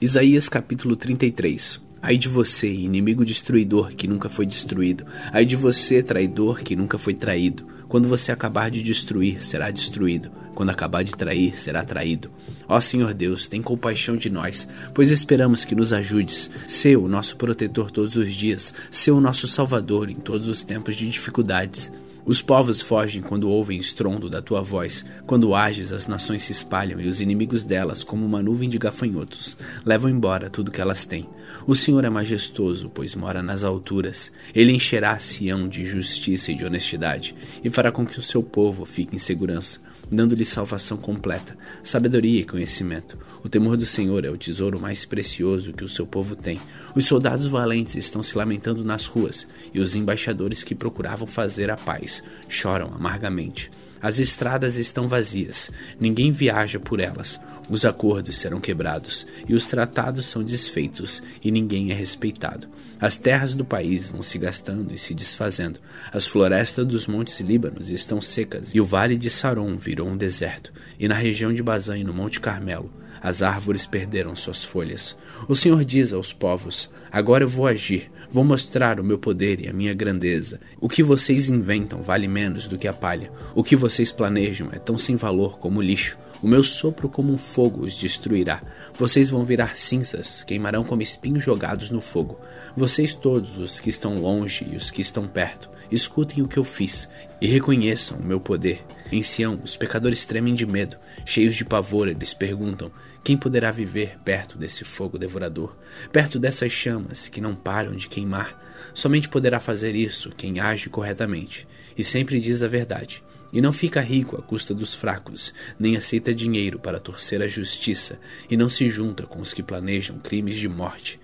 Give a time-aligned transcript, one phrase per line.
[0.00, 5.04] Isaías capítulo 33 Ai de você, inimigo destruidor que nunca foi destruído.
[5.32, 7.66] Ai de você, traidor que nunca foi traído.
[7.88, 10.30] Quando você acabar de destruir, será destruído.
[10.54, 12.30] Quando acabar de trair, será traído.
[12.68, 16.48] Ó Senhor Deus, tem compaixão de nós, pois esperamos que nos ajudes.
[16.68, 20.94] Sê o nosso protetor todos os dias, sê o nosso salvador em todos os tempos
[20.94, 21.90] de dificuldades.
[22.28, 25.02] Os povos fogem quando ouvem estrondo da tua voz.
[25.26, 29.56] Quando ages, as nações se espalham e os inimigos delas, como uma nuvem de gafanhotos,
[29.82, 31.26] levam embora tudo que elas têm.
[31.66, 34.30] O Senhor é majestoso, pois mora nas alturas.
[34.54, 37.34] Ele encherá Sião de justiça e de honestidade,
[37.64, 42.44] e fará com que o seu povo fique em segurança dando-lhe salvação completa, sabedoria e
[42.44, 43.18] conhecimento.
[43.42, 46.60] O temor do Senhor é o tesouro mais precioso que o seu povo tem.
[46.94, 51.76] Os soldados valentes estão se lamentando nas ruas, e os embaixadores que procuravam fazer a
[51.76, 53.70] paz choram amargamente.
[54.00, 57.40] As estradas estão vazias, ninguém viaja por elas.
[57.68, 62.66] Os acordos serão quebrados e os tratados são desfeitos e ninguém é respeitado.
[62.98, 65.78] As terras do país vão se gastando e se desfazendo.
[66.10, 70.72] As florestas dos montes Líbanos estão secas e o vale de Saron virou um deserto.
[70.98, 75.16] E na região de Bazã e no Monte Carmelo, as árvores perderam suas folhas.
[75.48, 79.68] O Senhor diz aos povos: Agora eu vou agir, vou mostrar o meu poder e
[79.68, 80.60] a minha grandeza.
[80.80, 83.32] O que vocês inventam vale menos do que a palha.
[83.54, 86.18] O que vocês planejam é tão sem valor como o lixo.
[86.40, 88.62] O meu sopro como um fogo os destruirá.
[88.94, 92.38] Vocês vão virar cinzas, queimarão como espinhos jogados no fogo.
[92.76, 96.64] Vocês todos, os que estão longe e os que estão perto, escutem o que eu
[96.64, 97.08] fiz
[97.40, 98.84] e reconheçam o meu poder.
[99.10, 102.90] Em Sião, os pecadores tremem de medo, cheios de pavor, eles perguntam:
[103.22, 105.76] quem poderá viver perto desse fogo devorador,
[106.12, 108.66] perto dessas chamas que não param de queimar?
[108.94, 111.66] Somente poderá fazer isso quem age corretamente
[111.96, 116.34] e sempre diz a verdade e não fica rico à custa dos fracos, nem aceita
[116.34, 120.68] dinheiro para torcer a justiça, e não se junta com os que planejam crimes de
[120.68, 121.18] morte,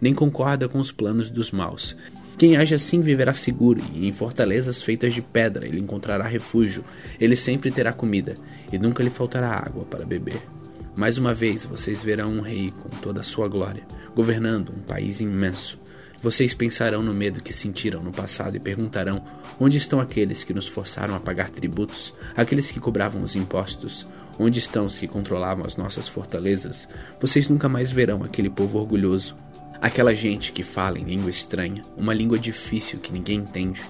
[0.00, 1.96] nem concorda com os planos dos maus.
[2.40, 6.82] Quem age assim viverá seguro, e em fortalezas feitas de pedra ele encontrará refúgio.
[7.20, 8.34] Ele sempre terá comida,
[8.72, 10.40] e nunca lhe faltará água para beber.
[10.96, 13.82] Mais uma vez vocês verão um rei com toda a sua glória,
[14.16, 15.78] governando um país imenso.
[16.22, 19.22] Vocês pensarão no medo que sentiram no passado e perguntarão:
[19.60, 24.06] onde estão aqueles que nos forçaram a pagar tributos, aqueles que cobravam os impostos?
[24.38, 26.88] Onde estão os que controlavam as nossas fortalezas?
[27.20, 29.36] Vocês nunca mais verão aquele povo orgulhoso,
[29.80, 33.80] aquela gente que fala em língua estranha, uma língua difícil que ninguém entende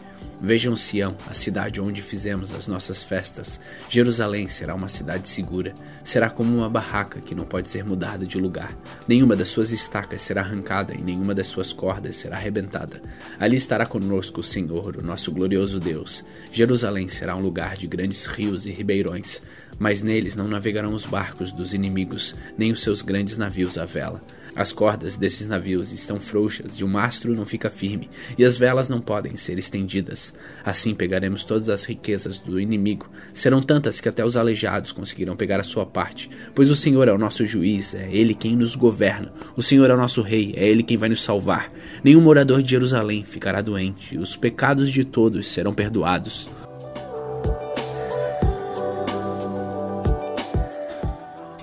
[0.43, 3.61] Vejam Sião, a cidade onde fizemos as nossas festas.
[3.91, 5.75] Jerusalém será uma cidade segura.
[6.03, 8.75] Será como uma barraca que não pode ser mudada de lugar.
[9.07, 13.03] Nenhuma das suas estacas será arrancada e nenhuma das suas cordas será arrebentada.
[13.39, 16.25] Ali estará conosco o Senhor, o nosso glorioso Deus.
[16.51, 19.43] Jerusalém será um lugar de grandes rios e ribeirões,
[19.79, 24.23] mas neles não navegarão os barcos dos inimigos, nem os seus grandes navios à vela.
[24.55, 28.89] As cordas desses navios estão frouxas e o mastro não fica firme, e as velas
[28.89, 30.35] não podem ser estendidas.
[30.65, 33.09] Assim pegaremos todas as riquezas do inimigo.
[33.33, 37.13] Serão tantas que até os aleijados conseguirão pegar a sua parte, pois o Senhor é
[37.13, 39.33] o nosso juiz, é Ele quem nos governa.
[39.57, 41.73] O Senhor é o nosso rei, é Ele quem vai nos salvar.
[42.03, 46.49] Nenhum morador de Jerusalém ficará doente, os pecados de todos serão perdoados.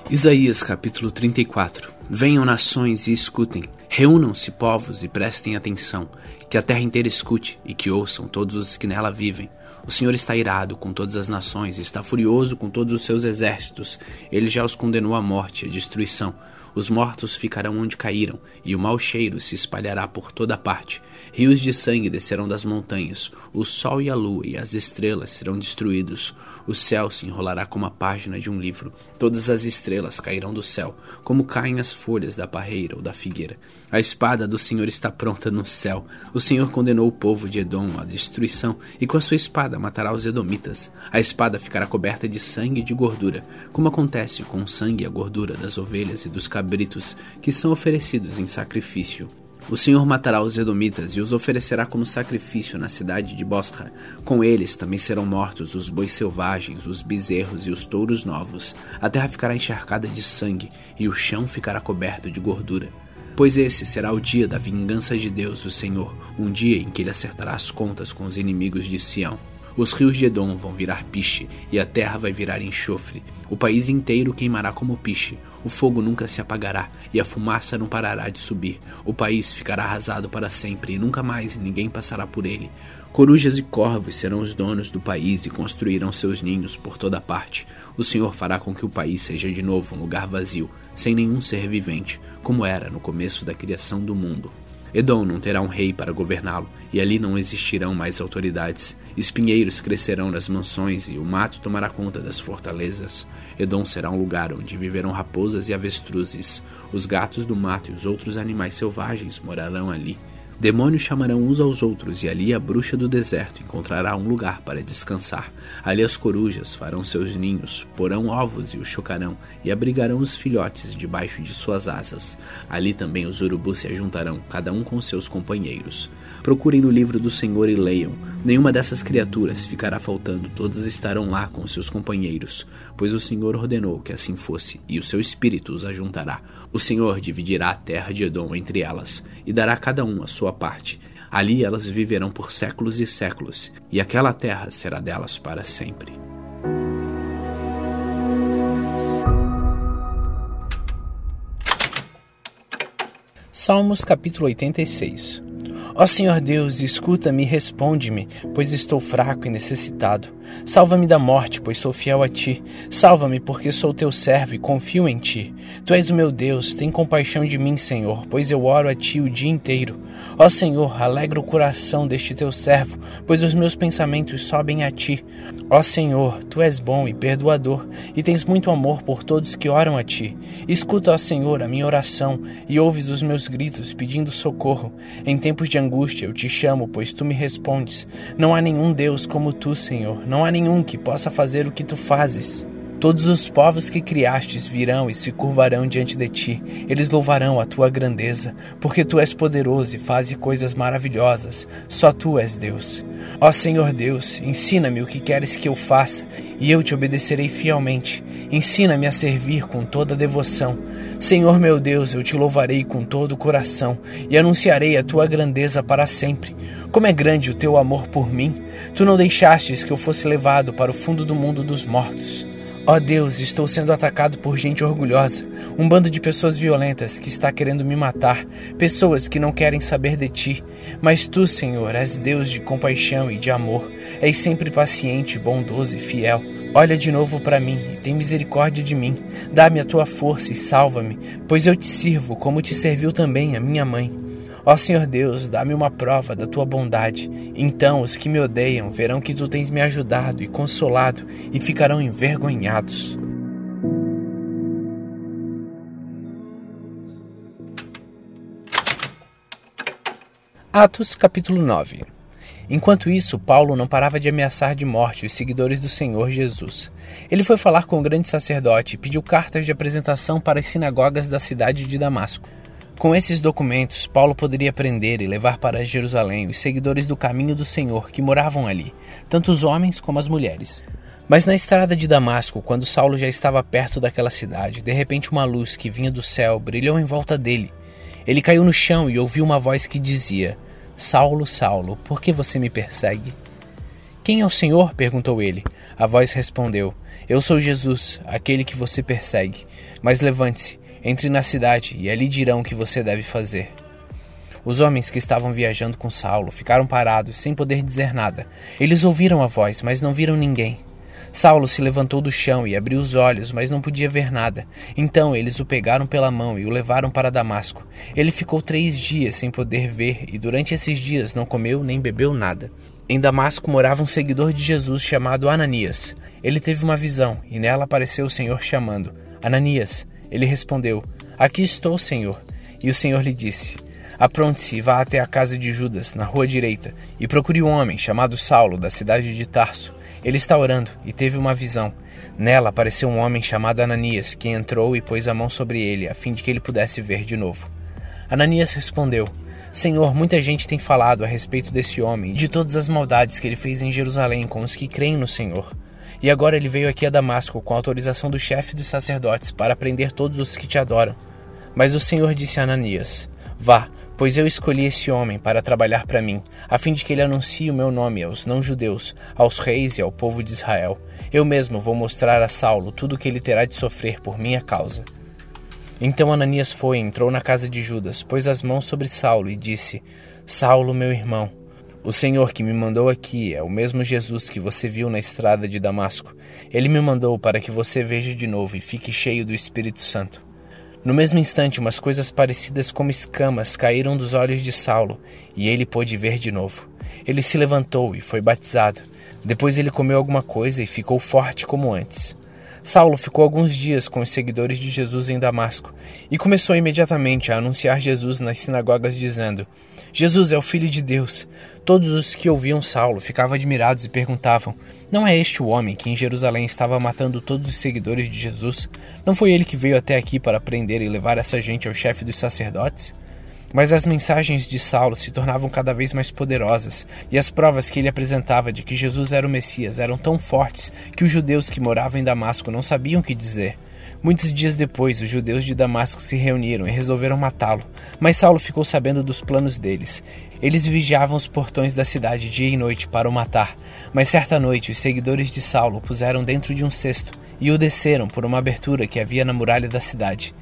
[0.10, 6.08] Isaías capítulo 34 Venham nações e escutem, reúnam-se povos e prestem atenção,
[6.50, 9.50] que a terra inteira escute e que ouçam todos os que nela vivem.
[9.86, 14.00] O Senhor está irado com todas as nações, está furioso com todos os seus exércitos.
[14.32, 16.34] Ele já os condenou à morte e à destruição.
[16.76, 21.02] Os mortos ficarão onde caíram, e o mau cheiro se espalhará por toda parte.
[21.34, 25.58] Rios de sangue descerão das montanhas, o sol e a lua e as estrelas serão
[25.58, 26.36] destruídos.
[26.68, 28.94] O céu se enrolará como a página de um livro.
[29.18, 33.58] Todas as estrelas cairão do céu, como caem as folhas da parreira ou da figueira.
[33.92, 36.06] A espada do Senhor está pronta no céu.
[36.34, 40.14] O Senhor condenou o povo de Edom à destruição, e com a sua espada matará
[40.14, 40.92] os edomitas.
[41.12, 45.08] A espada ficará coberta de sangue e de gordura, como acontece com o sangue e
[45.08, 49.30] a gordura das ovelhas e dos cabelos cabritos que são oferecidos em sacrifício.
[49.70, 53.92] O Senhor matará os Edomitas e os oferecerá como sacrifício na cidade de Bosra.
[54.26, 58.76] Com eles também serão mortos os bois selvagens, os bezerros e os touros novos.
[59.00, 60.70] A terra ficará encharcada de sangue
[61.00, 62.90] e o chão ficará coberto de gordura.
[63.34, 67.02] Pois esse será o dia da vingança de Deus, o Senhor, um dia em que
[67.02, 69.40] ele acertará as contas com os inimigos de Sião.
[69.78, 73.22] Os rios de Edom vão virar piche, e a terra vai virar enxofre.
[73.48, 75.38] O país inteiro queimará como piche.
[75.68, 78.80] O fogo nunca se apagará e a fumaça não parará de subir.
[79.04, 82.72] O país ficará arrasado para sempre e nunca mais ninguém passará por ele.
[83.12, 87.68] Corujas e corvos serão os donos do país e construirão seus ninhos por toda parte.
[87.98, 91.42] O Senhor fará com que o país seja de novo um lugar vazio, sem nenhum
[91.42, 94.50] ser vivente, como era no começo da criação do mundo.
[94.94, 98.96] Edom não terá um rei para governá-lo, e ali não existirão mais autoridades.
[99.18, 103.26] Espinheiros crescerão nas mansões, e o mato tomará conta das fortalezas.
[103.58, 106.62] Edom será um lugar onde viverão raposas e avestruzes.
[106.94, 110.20] Os gatos do mato e os outros animais selvagens morarão ali.
[110.60, 114.82] Demônios chamarão uns aos outros, e ali a bruxa do deserto encontrará um lugar para
[114.82, 115.54] descansar.
[115.84, 120.96] Ali as corujas farão seus ninhos, porão ovos e os chocarão, e abrigarão os filhotes
[120.96, 122.40] debaixo de suas asas.
[122.68, 126.10] Ali também os urubus se ajuntarão, cada um com seus companheiros.
[126.42, 128.14] Procurem no livro do Senhor e leiam.
[128.44, 132.66] Nenhuma dessas criaturas ficará faltando, todas estarão lá com seus companheiros,
[132.96, 136.42] pois o Senhor ordenou que assim fosse, e o seu espírito os ajuntará.
[136.72, 140.28] O Senhor dividirá a terra de Edom entre elas, e dará a cada um a
[140.28, 141.00] sua parte.
[141.30, 146.14] Ali elas viverão por séculos e séculos, e aquela terra será delas para sempre.
[153.52, 155.48] Salmos capítulo 86
[156.00, 160.28] Ó Senhor Deus, escuta-me e responde-me, pois estou fraco e necessitado.
[160.64, 162.64] Salva-me da morte, pois sou fiel a ti.
[162.88, 165.52] Salva-me, porque sou teu servo e confio em ti.
[165.84, 169.20] Tu és o meu Deus, tem compaixão de mim, Senhor, pois eu oro a ti
[169.20, 170.00] o dia inteiro.
[170.38, 175.26] Ó Senhor, alegra o coração deste teu servo, pois os meus pensamentos sobem a ti.
[175.70, 179.98] Ó Senhor, tu és bom e perdoador, e tens muito amor por todos que oram
[179.98, 180.38] a ti.
[180.68, 184.92] Escuta, ó Senhor, a minha oração, e ouves os meus gritos pedindo socorro.
[185.26, 188.08] Em tempos de angústia eu te chamo, pois tu me respondes.
[188.38, 191.84] Não há nenhum Deus como tu, Senhor, não há nenhum que possa fazer o que
[191.84, 192.67] tu fazes.
[193.00, 196.64] Todos os povos que criastes virão e se curvarão diante de ti.
[196.90, 201.68] Eles louvarão a tua grandeza, porque tu és poderoso e fazes coisas maravilhosas.
[201.88, 203.06] Só tu és Deus.
[203.40, 206.26] Ó Senhor Deus, ensina-me o que queres que eu faça,
[206.60, 208.24] e eu te obedecerei fielmente.
[208.52, 210.76] Ensina-me a servir com toda devoção.
[211.20, 215.84] Senhor meu Deus, eu te louvarei com todo o coração e anunciarei a tua grandeza
[215.84, 216.56] para sempre.
[216.92, 218.56] Como é grande o teu amor por mim!
[218.96, 222.57] Tu não deixastes que eu fosse levado para o fundo do mundo dos mortos.
[222.90, 225.46] Ó oh Deus, estou sendo atacado por gente orgulhosa,
[225.78, 228.46] um bando de pessoas violentas que está querendo me matar,
[228.78, 230.64] pessoas que não querem saber de ti.
[231.02, 233.92] Mas tu, Senhor, és Deus de compaixão e de amor,
[234.22, 236.42] és sempre paciente, bondoso e fiel.
[236.74, 239.18] Olha de novo para mim e tem misericórdia de mim.
[239.52, 243.60] Dá-me a tua força e salva-me, pois eu te sirvo como te serviu também a
[243.60, 244.27] minha mãe.
[244.70, 247.32] Ó Senhor Deus, dá-me uma prova da tua bondade.
[247.56, 252.02] Então os que me odeiam verão que tu tens me ajudado e consolado e ficarão
[252.02, 253.18] envergonhados.
[260.74, 262.04] Atos capítulo 9
[262.70, 266.92] Enquanto isso, Paulo não parava de ameaçar de morte os seguidores do Senhor Jesus.
[267.32, 271.26] Ele foi falar com o grande sacerdote e pediu cartas de apresentação para as sinagogas
[271.26, 272.50] da cidade de Damasco.
[272.98, 277.64] Com esses documentos, Paulo poderia prender e levar para Jerusalém os seguidores do caminho do
[277.64, 278.92] Senhor que moravam ali,
[279.30, 280.84] tanto os homens como as mulheres.
[281.30, 285.46] Mas na estrada de Damasco, quando Saulo já estava perto daquela cidade, de repente uma
[285.46, 287.72] luz que vinha do céu brilhou em volta dele.
[288.26, 290.58] Ele caiu no chão e ouviu uma voz que dizia:
[290.96, 293.32] Saulo, Saulo, por que você me persegue?
[294.24, 294.96] Quem é o Senhor?
[294.96, 295.64] perguntou ele.
[295.96, 296.96] A voz respondeu:
[297.30, 299.68] Eu sou Jesus, aquele que você persegue.
[300.02, 303.72] Mas levante-se entre na cidade e ali dirão o que você deve fazer.
[304.66, 308.46] Os homens que estavam viajando com Saulo ficaram parados, sem poder dizer nada.
[308.78, 310.78] Eles ouviram a voz, mas não viram ninguém.
[311.32, 314.68] Saulo se levantou do chão e abriu os olhos, mas não podia ver nada.
[314.98, 317.88] Então eles o pegaram pela mão e o levaram para Damasco.
[318.14, 322.34] Ele ficou três dias sem poder ver e durante esses dias não comeu nem bebeu
[322.34, 322.70] nada.
[323.08, 326.14] Em Damasco morava um seguidor de Jesus chamado Ananias.
[326.44, 330.06] Ele teve uma visão e nela apareceu o Senhor chamando: Ananias.
[330.32, 331.04] Ele respondeu:
[331.38, 332.42] Aqui estou, Senhor.
[332.82, 333.76] E o Senhor lhe disse:
[334.20, 337.98] Apronte-se e vá até a casa de Judas, na rua direita, e procure um homem
[337.98, 339.96] chamado Saulo, da cidade de Tarso.
[340.24, 341.94] Ele está orando e teve uma visão.
[342.38, 346.14] Nela apareceu um homem chamado Ananias, que entrou e pôs a mão sobre ele, a
[346.14, 347.72] fim de que ele pudesse ver de novo.
[348.30, 349.26] Ananias respondeu:
[349.72, 353.56] Senhor, muita gente tem falado a respeito desse homem de todas as maldades que ele
[353.56, 355.72] fez em Jerusalém com os que creem no Senhor.
[356.22, 360.12] E agora ele veio aqui a Damasco com autorização do chefe dos sacerdotes para prender
[360.12, 361.16] todos os que te adoram.
[361.76, 366.22] Mas o Senhor disse a Ananias: Vá, pois eu escolhi esse homem para trabalhar para
[366.22, 370.02] mim, a fim de que ele anuncie o meu nome aos não-judeus, aos reis e
[370.02, 371.00] ao povo de Israel.
[371.32, 374.60] Eu mesmo vou mostrar a Saulo tudo o que ele terá de sofrer por minha
[374.60, 375.04] causa.
[376.02, 380.02] Então Ananias foi, entrou na casa de Judas, pôs as mãos sobre Saulo e disse:
[380.46, 381.52] Saulo, meu irmão,
[382.08, 385.68] o Senhor que me mandou aqui é o mesmo Jesus que você viu na estrada
[385.68, 386.34] de Damasco.
[386.72, 390.42] Ele me mandou para que você veja de novo e fique cheio do Espírito Santo.
[391.04, 395.20] No mesmo instante, umas coisas parecidas como escamas caíram dos olhos de Saulo
[395.54, 396.90] e ele pôde ver de novo.
[397.26, 399.02] Ele se levantou e foi batizado.
[399.44, 402.34] Depois ele comeu alguma coisa e ficou forte como antes.
[402.88, 405.94] Saulo ficou alguns dias com os seguidores de Jesus em Damasco
[406.32, 409.68] e começou imediatamente a anunciar Jesus nas sinagogas, dizendo:
[410.14, 411.46] Jesus é o Filho de Deus.
[411.84, 414.74] Todos os que ouviam Saulo ficavam admirados e perguntavam:
[415.12, 418.88] Não é este o homem que em Jerusalém estava matando todos os seguidores de Jesus?
[419.26, 422.24] Não foi ele que veio até aqui para prender e levar essa gente ao chefe
[422.24, 423.12] dos sacerdotes?
[423.74, 428.00] Mas as mensagens de Saulo se tornavam cada vez mais poderosas, e as provas que
[428.00, 431.80] ele apresentava de que Jesus era o Messias eram tão fortes que os judeus que
[431.80, 433.78] moravam em Damasco não sabiam o que dizer.
[434.24, 437.84] Muitos dias depois, os judeus de Damasco se reuniram e resolveram matá-lo,
[438.20, 440.24] mas Saulo ficou sabendo dos planos deles.
[440.60, 443.76] Eles vigiavam os portões da cidade dia e noite para o matar,
[444.12, 447.78] mas certa noite os seguidores de Saulo o puseram dentro de um cesto e o
[447.78, 450.54] desceram por uma abertura que havia na muralha da cidade.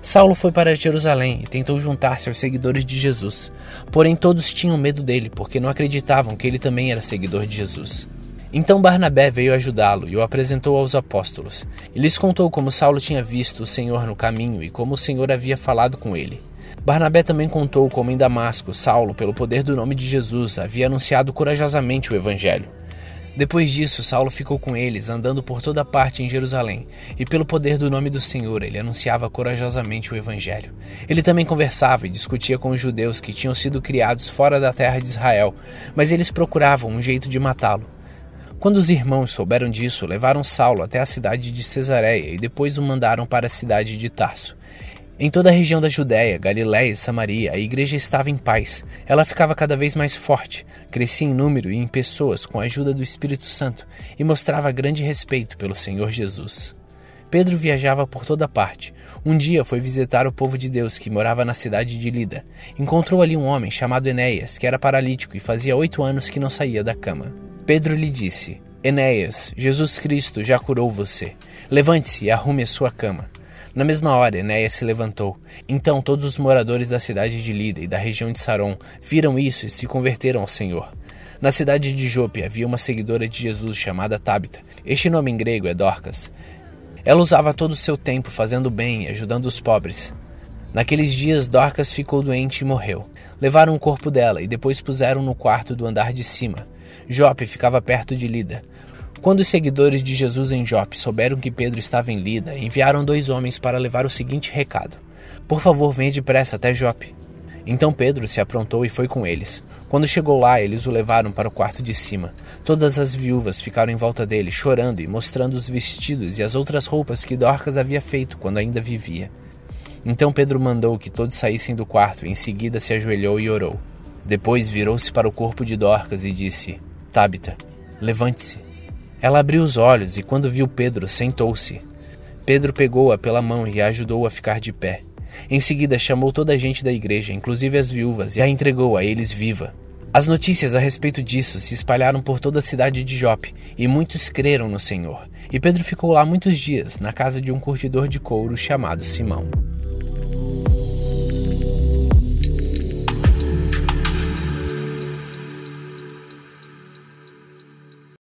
[0.00, 3.50] Saulo foi para Jerusalém e tentou juntar-se aos seguidores de Jesus.
[3.90, 8.06] Porém, todos tinham medo dele, porque não acreditavam que ele também era seguidor de Jesus.
[8.52, 11.66] Então Barnabé veio ajudá-lo e o apresentou aos apóstolos.
[11.92, 15.32] E lhes contou como Saulo tinha visto o Senhor no caminho e como o Senhor
[15.32, 16.40] havia falado com ele.
[16.84, 21.32] Barnabé também contou como em Damasco Saulo, pelo poder do nome de Jesus, havia anunciado
[21.32, 22.68] corajosamente o Evangelho.
[23.36, 26.86] Depois disso, Saulo ficou com eles, andando por toda parte em Jerusalém,
[27.18, 30.72] e pelo poder do nome do Senhor, ele anunciava corajosamente o Evangelho.
[31.08, 35.00] Ele também conversava e discutia com os judeus que tinham sido criados fora da terra
[35.00, 35.52] de Israel,
[35.96, 37.86] mas eles procuravam um jeito de matá-lo.
[38.60, 42.82] Quando os irmãos souberam disso, levaram Saulo até a cidade de Cesareia e depois o
[42.82, 44.56] mandaram para a cidade de Tarso.
[45.16, 48.84] Em toda a região da Judéia, Galiléia e Samaria, a igreja estava em paz.
[49.06, 52.92] Ela ficava cada vez mais forte, crescia em número e em pessoas com a ajuda
[52.92, 53.86] do Espírito Santo
[54.18, 56.74] e mostrava grande respeito pelo Senhor Jesus.
[57.30, 58.92] Pedro viajava por toda parte.
[59.24, 62.44] Um dia foi visitar o povo de Deus que morava na cidade de Lida.
[62.76, 66.50] Encontrou ali um homem chamado Enéas, que era paralítico e fazia oito anos que não
[66.50, 67.32] saía da cama.
[67.64, 71.34] Pedro lhe disse: Enéas, Jesus Cristo já curou você.
[71.70, 73.30] Levante-se e arrume a sua cama.
[73.74, 75.36] Na mesma hora, Enéas se levantou.
[75.68, 79.66] Então todos os moradores da cidade de Lida e da região de Saron viram isso
[79.66, 80.92] e se converteram ao Senhor.
[81.40, 84.60] Na cidade de Jope havia uma seguidora de Jesus chamada Tabita.
[84.86, 86.30] Este nome em grego é Dorcas.
[87.04, 90.14] Ela usava todo o seu tempo fazendo bem e ajudando os pobres.
[90.72, 93.02] Naqueles dias, Dorcas ficou doente e morreu.
[93.40, 96.66] Levaram o corpo dela e depois puseram no quarto do andar de cima.
[97.08, 98.62] Jope ficava perto de Lida.
[99.24, 103.30] Quando os seguidores de Jesus em Jope souberam que Pedro estava em Lida, enviaram dois
[103.30, 104.98] homens para levar o seguinte recado:
[105.48, 107.14] Por favor, venha depressa até Jope.
[107.66, 109.64] Então Pedro se aprontou e foi com eles.
[109.88, 112.34] Quando chegou lá, eles o levaram para o quarto de cima.
[112.66, 116.84] Todas as viúvas ficaram em volta dele, chorando e mostrando os vestidos e as outras
[116.84, 119.30] roupas que Dorcas havia feito quando ainda vivia.
[120.04, 123.80] Então Pedro mandou que todos saíssem do quarto e em seguida se ajoelhou e orou.
[124.22, 126.78] Depois virou-se para o corpo de Dorcas e disse:
[127.10, 127.56] Tabita,
[128.02, 128.73] levante-se.
[129.24, 131.80] Ela abriu os olhos e, quando viu Pedro, sentou-se.
[132.44, 135.00] Pedro pegou-a pela mão e a ajudou a ficar de pé.
[135.48, 139.02] Em seguida, chamou toda a gente da igreja, inclusive as viúvas, e a entregou a
[139.02, 139.74] eles viva.
[140.12, 144.28] As notícias a respeito disso se espalharam por toda a cidade de Jope, e muitos
[144.28, 145.26] creram no Senhor.
[145.50, 149.48] E Pedro ficou lá muitos dias, na casa de um curtidor de couro chamado Simão.